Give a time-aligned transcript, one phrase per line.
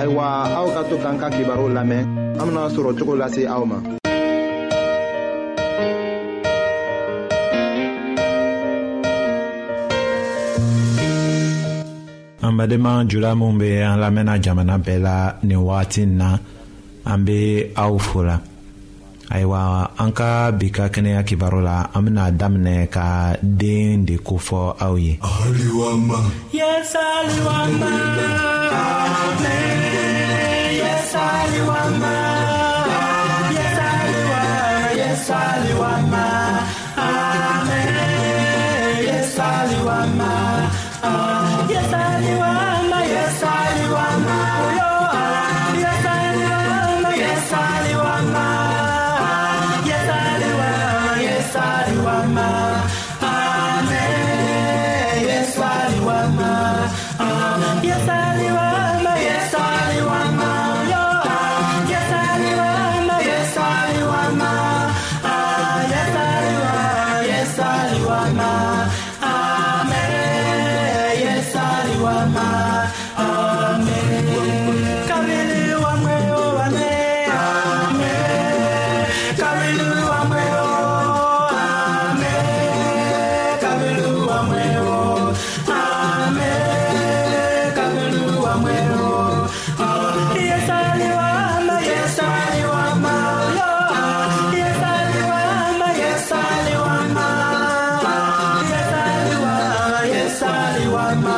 [0.00, 0.26] Ayiwa
[0.58, 2.04] aw ka to k'an ka kibaru lamɛn.
[2.40, 3.78] An bena sɔrɔ cogo lase aw ma.
[12.46, 16.38] An badenma jula minw be an lamɛnna jamana bɛɛ la nin wagati na.
[17.04, 17.38] An be
[17.76, 18.36] aw fola
[19.30, 19.60] ayiwa
[20.02, 23.06] an ka bi ka kɛnɛya kibaro la an bena daminɛ ka
[23.42, 25.18] den de kofɔ aw ye
[26.52, 27.90] Yes, Aliwama.
[28.70, 29.80] Amen.
[30.82, 31.90] Yes, Aliwama.
[31.90, 31.99] Yes,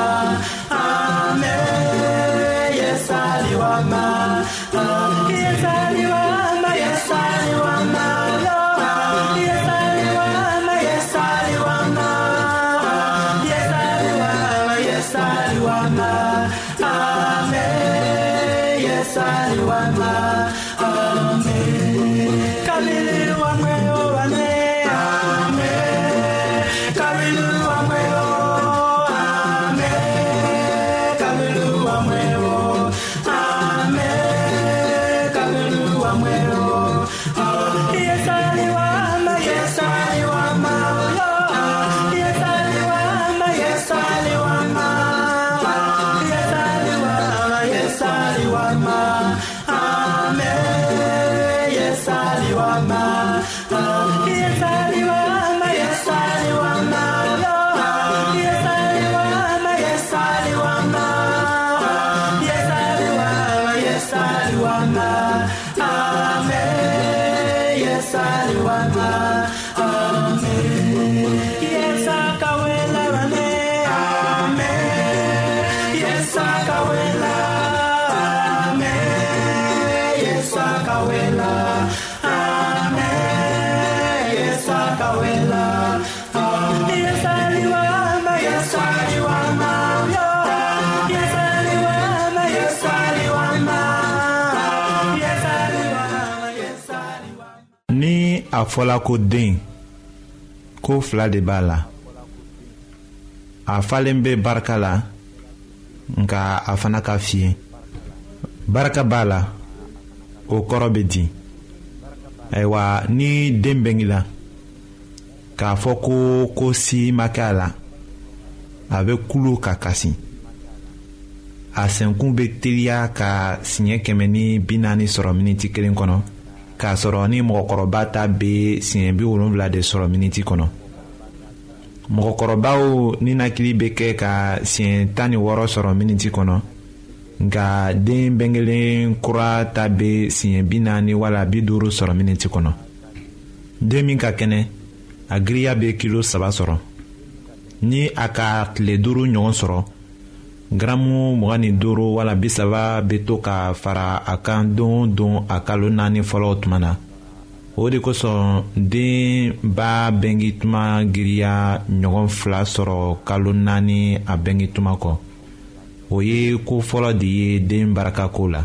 [0.03, 0.32] Aliwama.
[98.73, 99.59] Fɔla ko den
[100.81, 101.79] ko fila de b'a la.
[103.67, 105.03] A falen bɛ barika la.
[106.17, 107.57] Nka a fana ka fiye
[108.67, 109.39] barika b'a la.
[110.49, 111.29] O kɔrɔ bɛ di.
[112.53, 114.25] Ayiwa ni den bɛngila
[115.57, 116.15] k'a fɔ ko
[116.57, 117.69] ko si ma kɛ a la
[118.91, 120.13] a bɛ kulu ka kasi.
[121.75, 126.32] A sɛnkun bɛ teliya ka siɲɛ kɛmɛ ni bi naani sɔrɔ miniti kelen kɔnɔ
[126.83, 130.67] k'a sɔrɔ ni mɔgɔkɔrɔba ta bɛ siɲɛ bi wolonfila de sɔrɔ miniti kɔnɔ.
[132.11, 132.81] Mɔgɔkɔrɔbaw
[133.21, 136.61] ninakili bɛ kɛ ka siɲɛ tan ni wɔɔrɔ sɔrɔ miniti kɔnɔ.
[137.41, 142.73] Nka den bɛnkelen kura ta bɛ siɲɛ bi naani wala bi duuru sɔrɔ miniti kɔnɔ.
[143.81, 144.67] Den min ka kɛnɛ
[145.31, 146.79] a giriya bɛ kilo saba sɔrɔ.
[147.83, 149.85] Ni a ka tile duuru ɲɔgɔn sɔrɔ
[150.73, 155.45] garamu mugan ni duuru wala bisaba bɛ to ka fara a kan don o don
[155.49, 156.97] a kalo naani fɔlɔ tuma na
[157.77, 164.73] o de kosɔn den b'a bɛnki tuma giriya ɲɔgɔn fila sɔrɔ kalo naani a bɛnki
[164.75, 165.13] tuma kɔ
[166.11, 168.61] o ye ko fɔlɔ de ye den barakako la.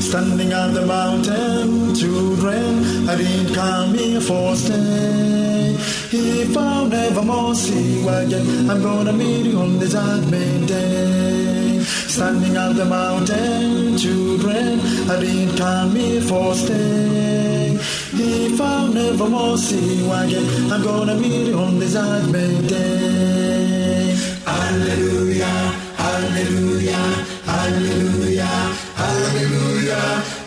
[0.00, 5.37] Standing on the mountain, children, I didn't come here for stay.
[6.10, 11.80] If I'll never more see you again, I'm gonna meet you on the judgment day.
[11.84, 17.76] Standing on the mountain, children, I didn't come here for stay.
[18.14, 24.16] If I'll never more see you again, I'm gonna meet you on the judgment day.
[24.46, 25.44] Hallelujah,
[26.02, 27.04] hallelujah,
[27.44, 28.46] hallelujah,
[28.96, 30.04] hallelujah,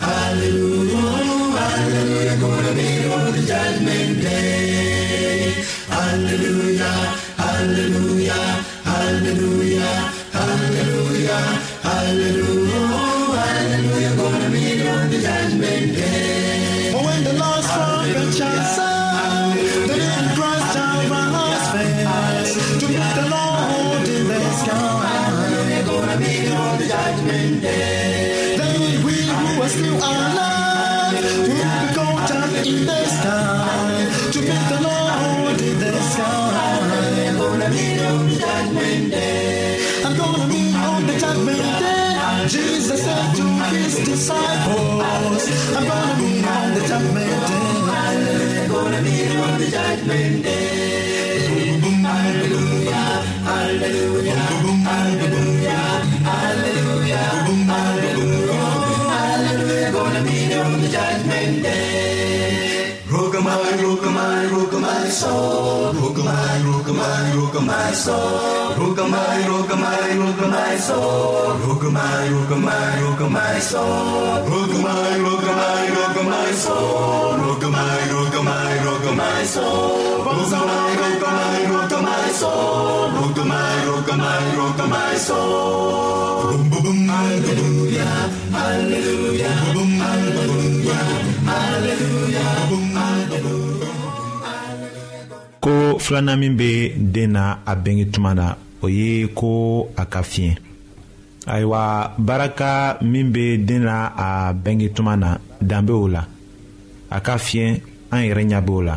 [0.09, 1.11] hallelujah,
[1.53, 4.90] hallelujah, gonna meet you on the judgment day.
[6.11, 6.83] Hallelujah,
[7.37, 8.33] hallelujah,
[8.83, 9.93] hallelujah,
[10.33, 11.39] hallelujah,
[11.87, 12.91] hallelujah,
[13.31, 16.91] hallelujah, gonna meet on the judgment day.
[16.93, 18.80] Oh, when the last trumpet shall
[68.01, 74.41] soul, rook my, rook my, rook my soul, rook my, rook my, rook my soul,
[74.51, 80.53] rook my, rook my, rook my soul, rook my, rook my, rook my soul, rook
[80.69, 86.51] my, rook my, rook my soul, rook my, rook my, rook my soul.
[86.51, 88.13] Boom boom boom, hallelujah,
[88.57, 91.03] hallelujah, boom boom, hallelujah,
[91.51, 94.00] hallelujah, boom hallelujah.
[95.61, 96.69] Ko filanan min bɛ
[97.13, 99.49] den na a bengi tuma na o ye ko
[99.95, 100.53] a ka fiɲɛ.
[101.53, 101.81] Ayiwa
[102.17, 106.23] baraka min bɛ den na a bengi tuma na dan bɛ o la.
[107.11, 107.79] A ka fiɲɛ
[108.11, 108.95] an yɛrɛ ɲɛ b'o la.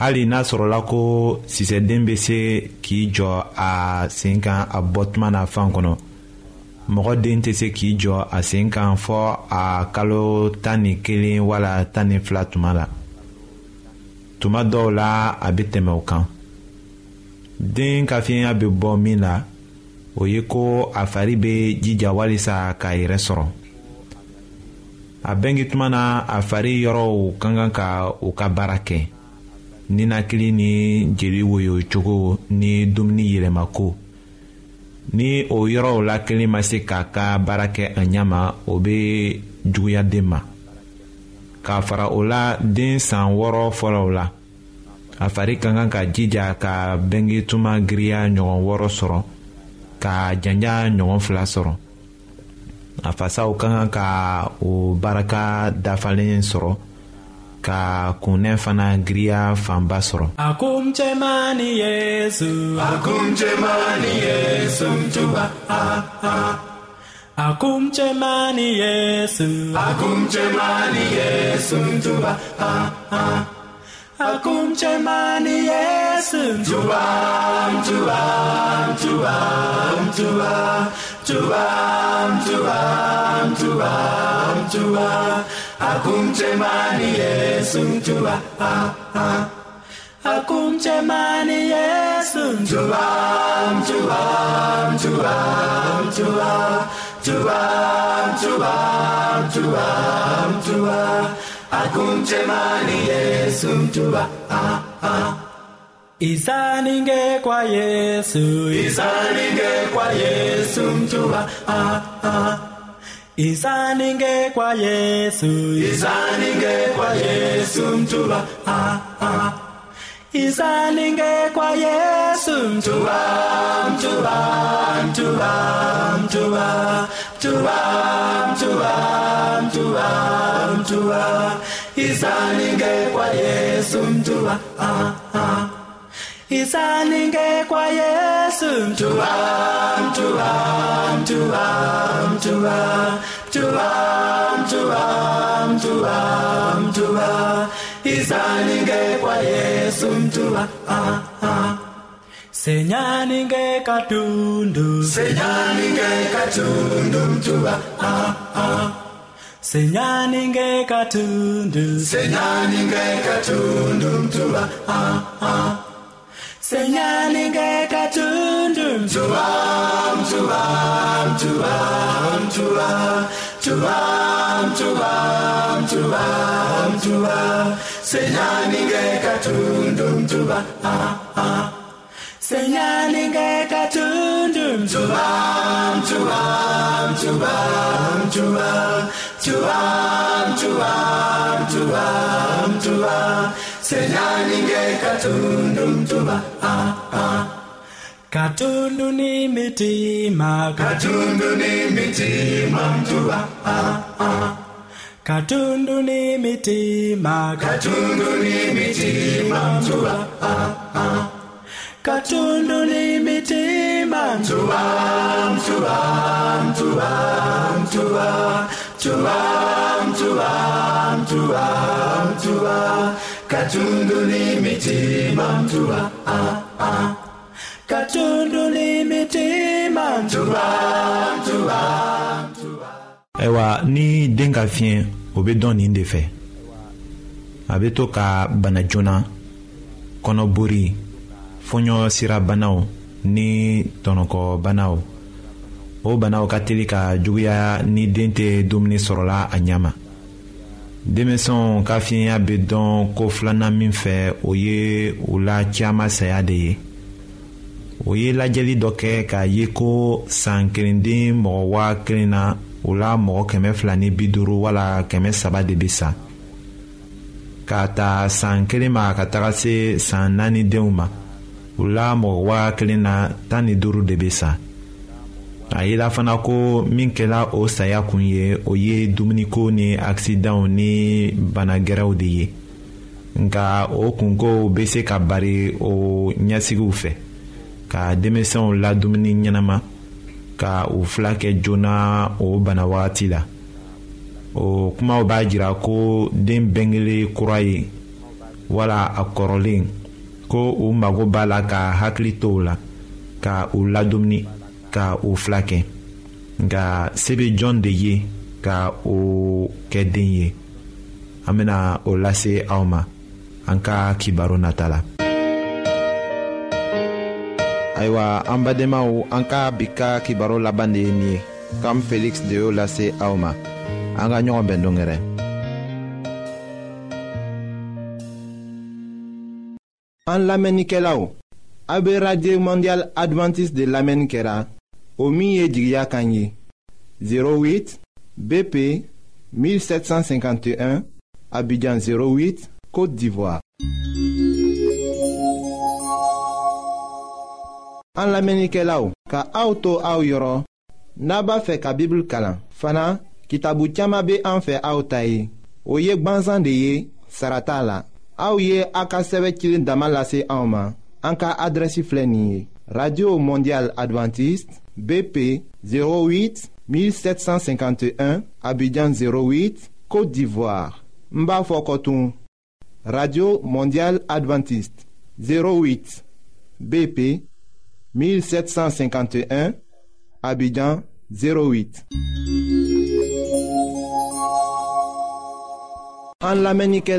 [0.00, 1.00] Hali n'a sɔrɔla ko
[1.46, 2.38] sisɛden bɛ se
[2.82, 5.92] k'i jɔ a sen kan a bɔ tuma na fan kɔnɔ
[6.88, 9.18] mɔgɔ den tɛ se k'i jɔ a sen kan fɔ
[9.50, 12.86] a kalo tan ni kelen wala tan ni fila tuma la
[14.38, 16.24] tuma dɔw la a bɛ tɛmɛ o kan.
[17.58, 19.44] Den ka fiɲɛya bɛ bɔ min na
[20.16, 23.44] o ye ko a fari bɛ jija walisa k'a yɛrɛ sɔrɔ.
[25.24, 27.86] A bɛngi tuma na a fari yɔrɔw ka kan ka
[28.22, 29.08] u ka baara kɛ.
[29.90, 33.94] Ninakili ni jeli woyo cogo ni dumuni yɛlɛmako.
[35.14, 38.78] Ni o yɔrɔw la kelen ma se k'a ka baara kɛ a ɲɛ ma o
[38.78, 40.42] bɛ juguya den ma
[41.68, 44.24] k'a fara o la den san wɔɔrɔ fɔlɔw la.
[45.20, 49.18] A fari ka kan ka jija ka bɛngi tuma giriya ɲɔgɔn wɔɔrɔ sɔrɔ
[50.02, 51.72] ka janja ɲɔgɔn fila sɔrɔ.
[53.08, 54.06] A fasaw ka kan ka
[54.62, 56.70] o baraka dafalen sɔrɔ
[57.60, 57.78] ka
[58.22, 60.26] kunnɛ fana giriya fanba sɔrɔ.
[60.38, 66.67] Akumchemani Yesu, akumchemani Yesu mtuba, ah, ah.
[67.38, 73.46] Acum ce manie sunt Acum ce manie sunt Juba ha, ha.
[74.16, 75.70] Acum ce manie
[76.30, 77.06] sunt Juba,
[77.86, 78.22] Juba,
[79.00, 79.36] Juba,
[80.16, 80.54] Juba
[81.26, 81.64] Juba,
[82.46, 82.78] Juba,
[83.58, 83.92] Juba,
[84.72, 85.44] Juba
[85.78, 88.94] Acum ce manie sunt Juba ha.
[90.22, 91.86] Acum ce manie
[92.32, 93.06] sunt Juba,
[93.86, 94.22] Juba,
[95.00, 95.36] Juba,
[96.16, 96.88] Juba
[97.20, 97.60] mtuba,
[98.36, 98.72] mtuba,
[99.46, 99.86] mtuba,
[100.58, 101.30] mtuba.
[101.70, 105.34] Akumchemani Yesu mtuba, ah, ah.
[106.20, 112.58] Isaninge kwa Yesu, isaninge kwa Yesu mtuba, ah, ah.
[113.36, 115.46] Isaninge kwa Yesu,
[115.92, 119.52] isaninge kwa Yesu mtuba, ah, ah.
[120.32, 122.52] Isaninge kwa Yesu
[125.08, 127.08] am, to am, to am,
[127.40, 131.38] to am, to am, to am,
[133.34, 135.68] Yesu mtuwa, ah, ah.
[136.50, 139.28] Isa ningekwa Yesu mtuwa,
[140.10, 140.52] mtuwa,
[141.22, 141.64] mtuwa,
[142.34, 143.88] mtuwa, mtuwa,
[144.58, 147.68] mtuwa, mtuwa, mtuwa.
[148.04, 151.87] Isa ningekwa Yesu mtuwa, ah, ah
[152.62, 158.90] senyaninge katundu senyaninge katundu mtua ah, ah.
[159.60, 165.70] senyaninge katundu senyaninge katundu mtua ah, ah.
[166.60, 169.46] senyaninge katundu mtua
[170.18, 170.62] mtua
[171.30, 171.74] mtua
[172.42, 172.90] mtua
[173.62, 173.98] mtua
[174.66, 175.12] mtua
[175.82, 176.24] mtua
[176.94, 177.38] mtua
[178.02, 181.77] senyaninge katundu mtua ah, ah.
[182.48, 185.26] Senyaninge katundu mtua
[185.98, 186.40] mtua
[187.12, 187.54] mtua
[188.26, 188.68] mtua
[189.36, 189.80] mtua
[190.48, 190.92] mtua
[191.60, 192.04] mtua
[192.68, 197.46] mtua senyaninge katundu mtua ah, ah.
[198.30, 200.72] katundu ni mitima.
[200.76, 204.56] Katundu ni mitima mtua ah, ah.
[205.24, 207.56] katundu ni mitima.
[207.60, 211.37] Katundu ni mitima mtua ah, ah.
[212.08, 214.82] Katundu ni mitima mtua
[222.32, 227.14] mtua katundu ni mitima mtua ah, ah.
[227.86, 230.04] katundu ni mitima
[233.38, 235.04] ayiwa ni den ka fiɲɛ
[235.36, 236.22] o bɛ dɔn nin de fɛ
[237.68, 239.24] a bɛ to ka bana joona
[240.24, 241.07] kɔnɔbori
[241.68, 242.76] fɔɲɔ sira banaw
[243.24, 244.94] ni tɔnɔkɔbanaw
[246.04, 249.92] o banaw ka teli ka juguya ni den tɛ dumuni sɔrɔla a ɲɛ ma.
[251.04, 256.42] Denmisɛnw ka fiɲɛya bɛ dɔn ko filanan min fɛ o ye u la caman saya
[256.42, 256.78] de ye.
[258.06, 262.94] O ye lajɛli dɔ kɛ k'a ye ko san kelenden mɔgɔ waa kelen na o
[262.94, 266.14] la mɔgɔ kɛmɛ fila ni bi duuru wala kɛmɛ saba de bɛ sa.
[267.66, 271.08] K'a ta san kelen ma ka taga se san naani denw ma
[271.78, 274.56] o la mɔgɔ waa kelen na tan ni duuru de bɛ sa.
[275.70, 280.66] A yela fana ko min kɛla o saya kun ye o ye dumuniko ni akisidanw
[280.66, 282.50] ni banagɛrɛw de ye.
[283.38, 287.12] Nka o kunkow bɛ se ka bari o ɲɛsigiw fɛ.
[287.88, 289.80] Ka denmisɛnw ladumuni ɲɛnama
[290.56, 293.44] ka u fila kɛ joona o bana wagati la.
[294.54, 297.86] O kumaw b'a jira ko den bɛnkelen kura ye
[298.70, 299.84] wala a kɔrɔlen
[300.50, 302.74] ko u mago b'a la ka hakili to o la
[303.44, 304.40] ka u ladumuni
[304.90, 305.78] ka u fila kɛ
[306.64, 306.82] nka
[307.22, 308.14] se bɛ jɔn de ye
[308.64, 309.16] ka o
[309.90, 310.48] kɛ den ye.
[311.46, 313.00] An bɛna o lase aw ma.
[313.70, 314.98] An ka kibaru nata la.
[317.98, 321.38] ayiwa an badenmaw an ka bi ka kibaro laban de ye nin ye.
[321.82, 323.50] Kam feliksi de y'o lase aw ma.
[324.20, 325.27] An ka ɲɔgɔn bɛn dongɛrɛ
[330.28, 331.30] An lamenike la ou,
[331.88, 334.66] abe Radye Mondial Adventist de lamen kera,
[335.16, 336.52] o miye jigya kanyi,
[337.22, 337.94] 08
[338.36, 338.74] BP
[339.56, 341.06] 1751,
[341.50, 343.62] Abidjan 08, Kote d'Ivoire.
[348.20, 350.68] An lamenike la ou, ka aoutou aou yoron,
[351.16, 355.46] naba fe ka bibl kalan, fana, ki tabu tiyama be an fe aoutayi,
[355.88, 356.94] o yek banzan de ye,
[357.32, 358.02] sarata la.
[358.38, 359.84] Aw ye a ka sɛbɛ cilen
[360.66, 360.94] ma.
[362.88, 371.04] Radio mondial advantiste bp 08 1751 abidjan 08 côte d'ivoire.
[371.30, 371.44] N
[373.04, 375.06] radio mondial advantiste
[375.38, 376.24] 08
[376.80, 377.42] bp
[378.14, 379.74] 1751
[380.42, 382.04] Abidjan 08
[386.40, 387.18] An lamenike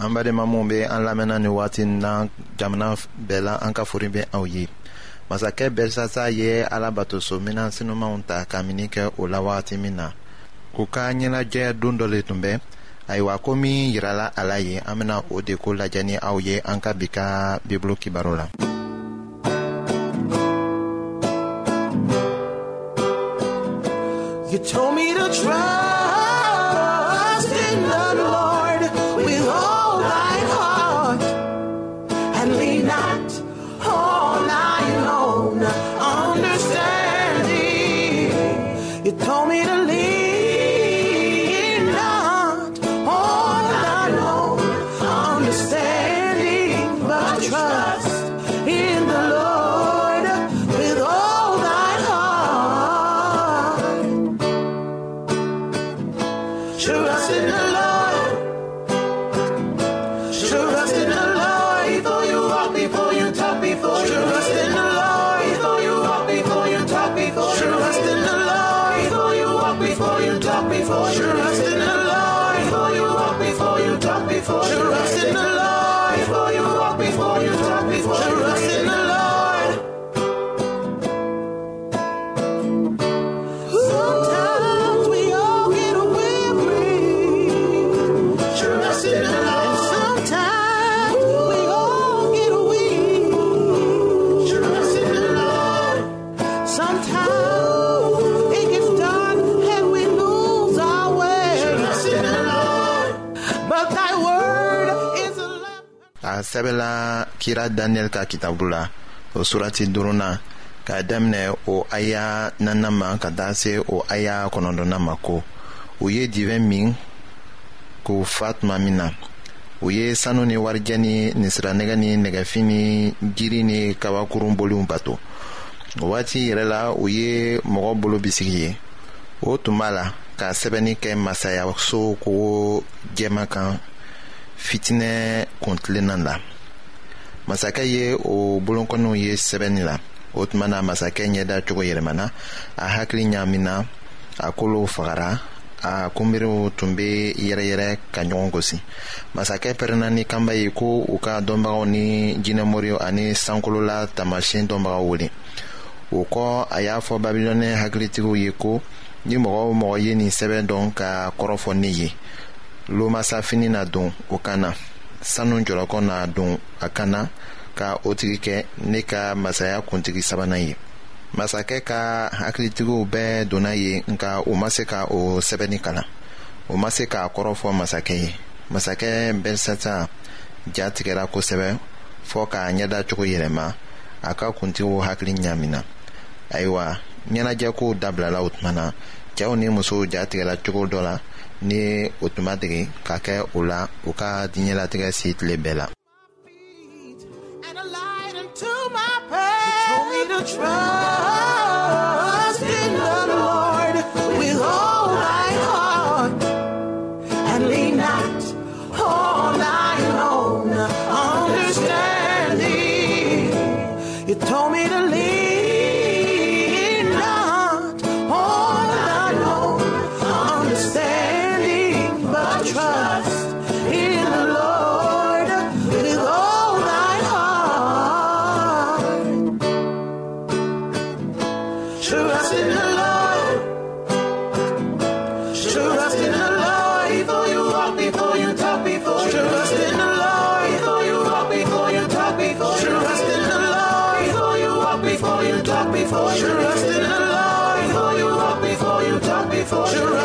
[0.00, 2.26] An badenma minw be an lamɛnna ni wagati na
[2.58, 2.96] jamana
[3.28, 4.66] bɛɛ la an ka fori bɛ aw ye
[5.28, 5.68] masakɛ
[6.32, 6.64] ye
[7.70, 10.12] sinumanw ta ka mini kɛ o la wagati min na
[10.78, 12.60] u ka ɲɛnajɛ don dɔ le tun bɛ
[13.08, 16.38] ayiwa ko min yirala a la ye an bena o de ko lajɛ ni aw
[16.38, 17.96] ye an ka bi ka bibulu
[18.36, 18.48] la
[24.50, 25.89] You told me to trust
[32.90, 33.49] not
[106.60, 108.88] sɛbɛla kira daniyɛli ka kitabu la
[109.34, 110.38] o surati duruna
[110.84, 115.42] k'a daminɛ o aya nana ma ka taa se o aya kɔnɔdɔna ma ko
[116.00, 116.94] u ye divɛn min
[118.04, 119.10] k'u fa tuma min na
[119.80, 125.18] u ye sanu ni warijɛ ni ninsiranɛgɛ ni nɛgɛfin ni jiri ni kabakurun boliw bato
[126.02, 128.76] o waati yɛrɛ la u ye mɔgɔ bolo bisigi ye.
[129.42, 132.84] O tun b'a la ka sɛbɛnni kɛ masayaso kogo
[133.16, 133.80] jɛma kan
[134.60, 136.34] fitinɛ kuntilenna la.
[137.48, 139.98] Masakɛ ye o bolonkɔniw ye sɛbɛnni la.
[140.34, 142.30] O tuma na masakɛ ɲɛda cogo yɛlɛmana
[142.76, 143.84] a hakili ɲaamina
[144.38, 145.40] a kolow fagara
[145.82, 148.80] a kunbiriw tun be yɛrɛyɛrɛ ka ɲɔgɔn gosi.
[149.34, 155.02] Masakɛ pɛrɛnna ni kanba ye ko u ka dɔnbagaw ni jinɛmoriw ani sankolola taamasiyɛn dɔnbagaw
[155.08, 155.30] wele
[156.12, 158.80] o kɔ a y'a fɔ babilɔnɛ hakilitigiw ye ko
[159.24, 162.12] ni mɔgɔ o mɔgɔ ye nin sɛbɛn dɔn ka kɔrɔfɔ ne ye
[162.90, 164.74] lomasafini na don o kan na
[165.22, 167.28] sanu jɔlɔkɔ na don a kan
[167.74, 170.76] ka o tigi kɛ ne ka masaya kuntigi sabanan ye.
[171.36, 176.04] Masakɛ ka hakilitigiw bɛɛ donna yen nka u ma se ka o sɛbɛnni kalan.
[176.68, 178.34] O ma se k'a kɔrɔfɔ masakɛ ye.
[178.70, 180.08] Masakɛ bɛlisata
[180.74, 181.78] ja tigɛra kosɛbɛ
[182.30, 183.74] fɔɔ k'a ɲɛda cogo yɛlɛma
[184.22, 185.84] a ka kuntigiw hakili ɲamina.
[186.50, 186.98] Ayiwa
[187.30, 188.92] ɲɛnajɛkow dabilala o tuma na
[189.36, 191.20] cɛɛw ni musow ja tigɛla cogo dɔ la
[191.68, 191.80] ni
[192.24, 195.86] o tun ma dege ka kɛ o la u ka diɲɛlatigɛ si tile bɛɛ la.
[200.20, 201.19] Feet
[249.60, 250.19] before you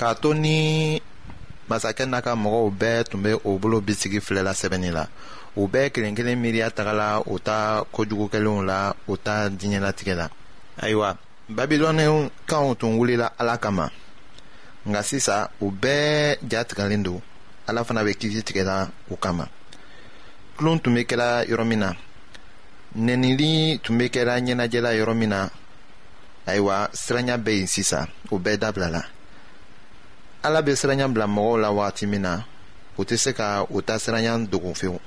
[0.00, 0.96] k'a to ni
[1.68, 4.52] masakɛ n'a ka mɔgɔw bɛɛ tun be o bolo bisigi filɛla
[4.92, 5.08] la
[5.56, 10.30] u bɛɛ kelen kelen miiriya tagala u ta kojugukɛlenw la u ta diɲɛlatigɛ la.
[10.80, 11.16] Ayiwa
[11.50, 13.90] babilɔnikaw tun wulila ala kama.
[14.86, 17.20] Nka sisan u bɛɛ jatigɛlen don.
[17.66, 19.48] Ala fana be kisi tigɛla u kama.
[20.56, 21.92] Tulon tun be kɛla yɔrɔ min na.
[22.96, 25.48] Nɛnili tun be kɛra ɲɛnajɛla yɔrɔ min na.
[26.46, 29.04] Ayiwa siranya bɛ yen sisan o bɛɛ dabilala
[30.42, 32.44] ala bɛ siranya bila mɔgɔw la wagati min na
[32.98, 34.98] u tɛ se ka u ta siranya dogo fewu.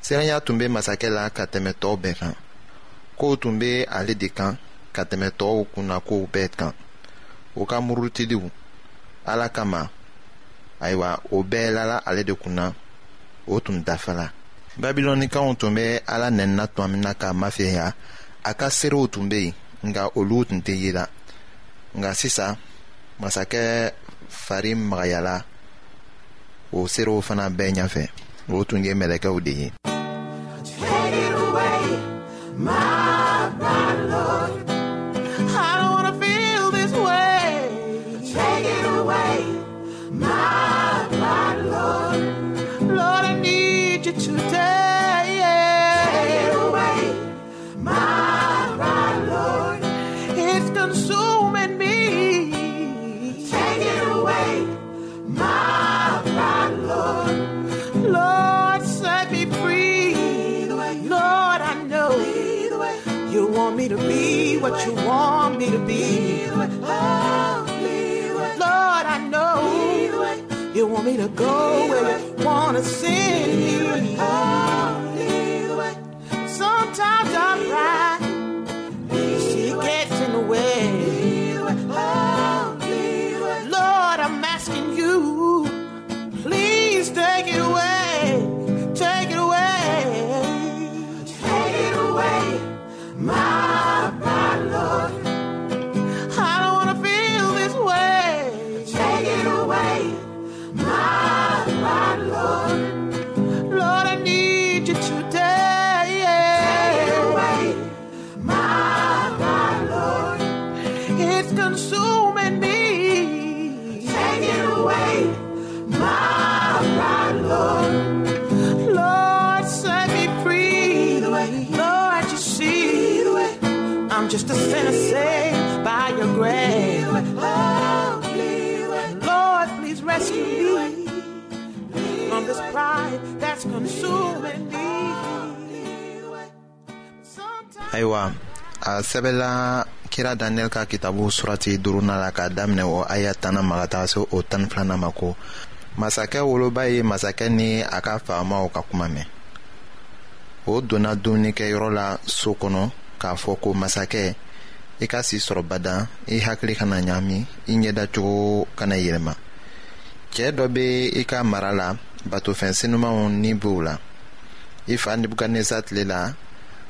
[0.00, 2.34] Siranya tun bɛ masakɛ la ka tɛmɛ tɔw bɛɛ kan.
[3.18, 4.56] Kow tun bɛ ale de kan
[4.92, 6.72] ka tɛmɛ tɔw kunna kow bɛɛ kan.
[7.56, 8.50] O ka murutiliw
[9.26, 9.90] ala kama
[10.80, 12.72] ayiwa o bɛɛ lala ale de kunna
[13.46, 14.30] o tun dafala
[14.78, 17.94] babilɔnikaw tun bɛ ala nɛnina tuma min na k'a mafɛya
[18.44, 21.08] a ka seerew tun bɛ yen nka olu tun tɛ ye la
[21.96, 22.56] nka sisan
[23.20, 23.92] masakɛ
[24.28, 25.44] fari magayala
[26.72, 28.04] o seerew fana bɛɛ ɲɛfɛ.
[28.48, 29.68] O tun ye mɛlɛkɛw de ye
[65.86, 66.48] want me to be.
[66.48, 68.56] the way.
[68.58, 74.16] Lord, I know you want me to go where you want to send me.
[74.16, 74.65] Sometimes
[138.96, 143.80] a sɛbɛla kira daniyɛli ka kitabu surati duruna la k'a daminɛ o aya tana ma
[143.80, 145.36] ka taga se o tani filana ma ko.
[145.98, 149.26] Masakɛ woloba ye masakɛ ni a ka faamaw ka kuma mɛn.
[150.66, 154.34] O donna dumunikɛyɔrɔ la so kɔnɔ k'a fɔ ko masakɛ
[155.00, 159.34] i ka si sɔrɔ bada i hakili kana ɲaami i ɲɛdacogo kana yɛlɛma.
[160.32, 163.98] Cɛɛ dɔ be i ka mara la batofɛn senumanw ni b'o la.
[164.88, 165.16] I fa
[165.82, 166.32] tile la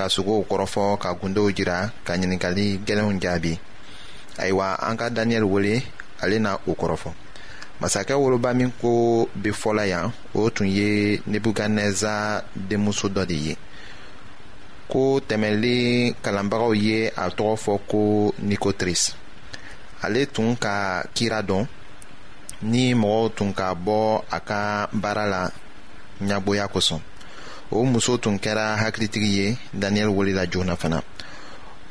[0.00, 3.52] ka sogow kɔrɔfɔ ka gundow jira ka ɲininkali gɛlɛnw jaabi.
[4.40, 5.82] Ayiwa an ka daniyɛli wele
[6.22, 7.10] ale na o kɔrɔfɔ.
[7.80, 13.56] Masakɛ woloba min ko be fɔla yan o tun ye nebukadnɛza denmuso dɔ de ye.
[14.88, 19.12] Ko tɛmɛlen kalanbagaw ye a tɔgɔ fɔ ko nikotris
[20.02, 21.66] ale tun ka kira dɔn
[22.62, 25.50] ni mɔgɔw tun ka bɔ a ka baara la
[26.22, 27.00] ɲagboya kosɔn
[27.70, 31.02] o muso tun kɛra hakilitigi ye daniyɛli welela joona fana.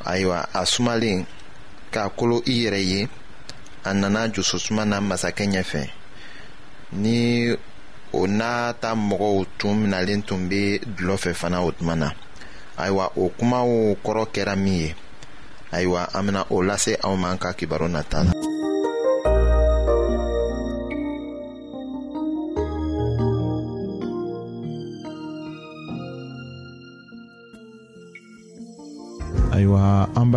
[0.04, 1.26] Ayiwa a sumalen
[1.90, 3.08] k'a kolo i yɛrɛ ye
[3.84, 5.90] a nana jususuma na masakɛ ɲɛfɛ.
[6.92, 7.50] Ni
[8.12, 12.12] o n'a ta mɔgɔw tun minalen tun be dulɔ fɛ fana o tuma na.
[12.76, 14.94] Ayiwa o kumaw kɔrɔ kɛra min ye.
[15.72, 18.49] Ayiwa an bena o lase aw ma an ka kibaro nata la